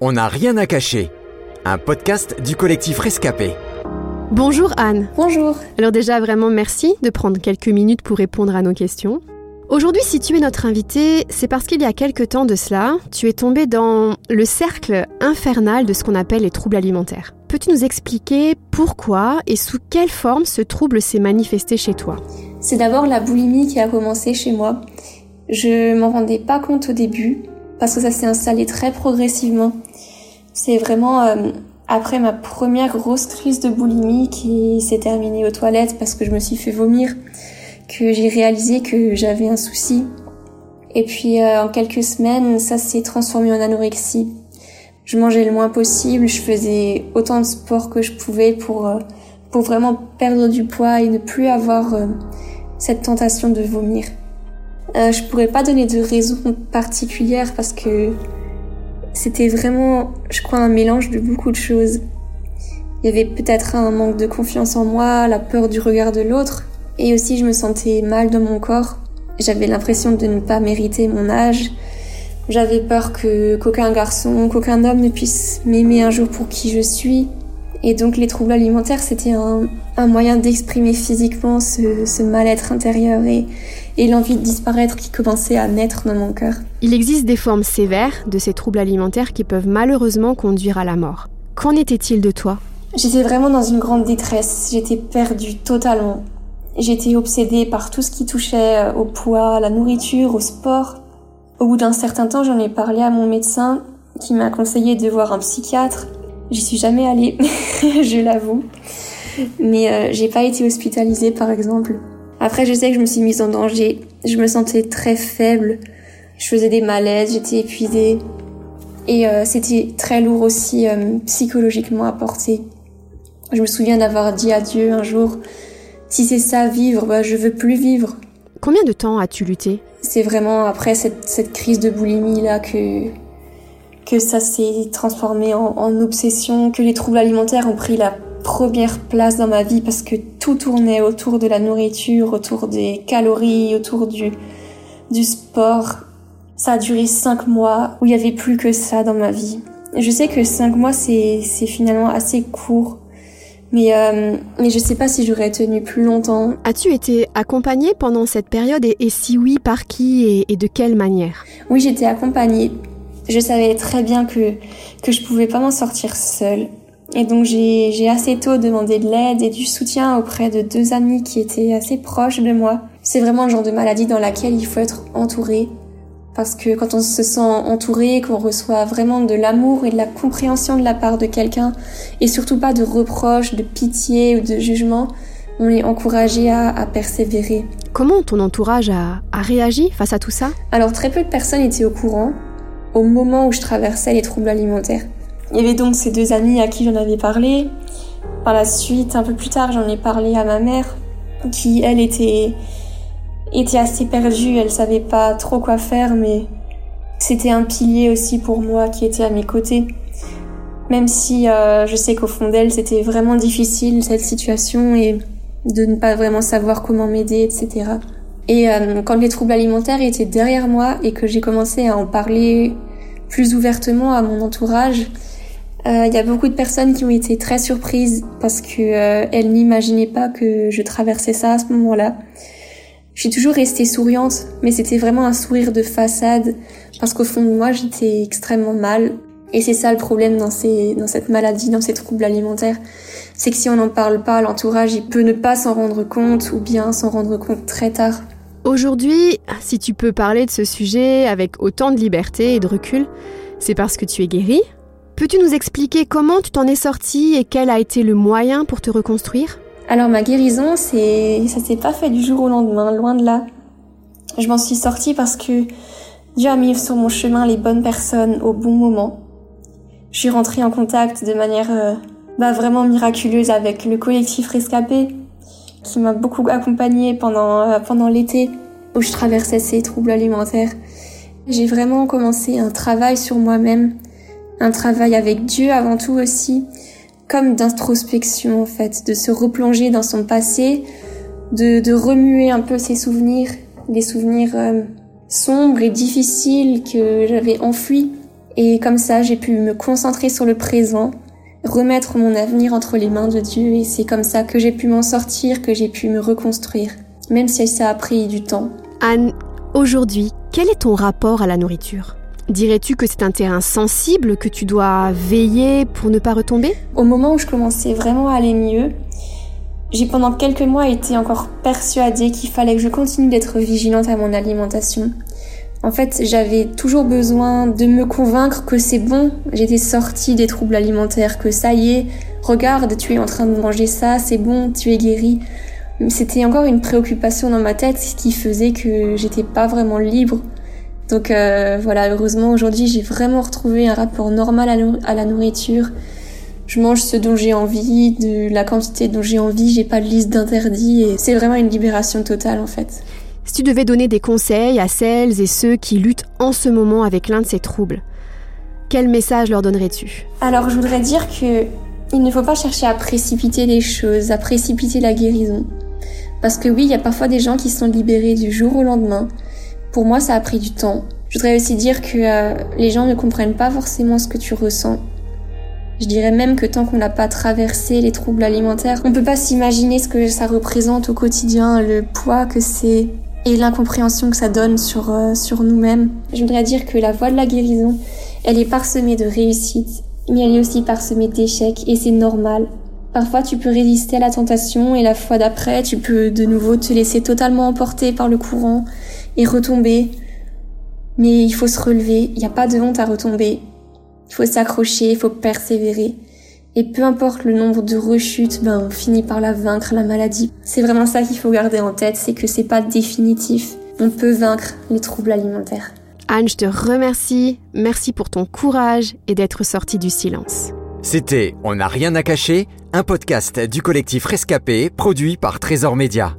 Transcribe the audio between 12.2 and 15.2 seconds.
temps de cela, tu es tombé dans le cercle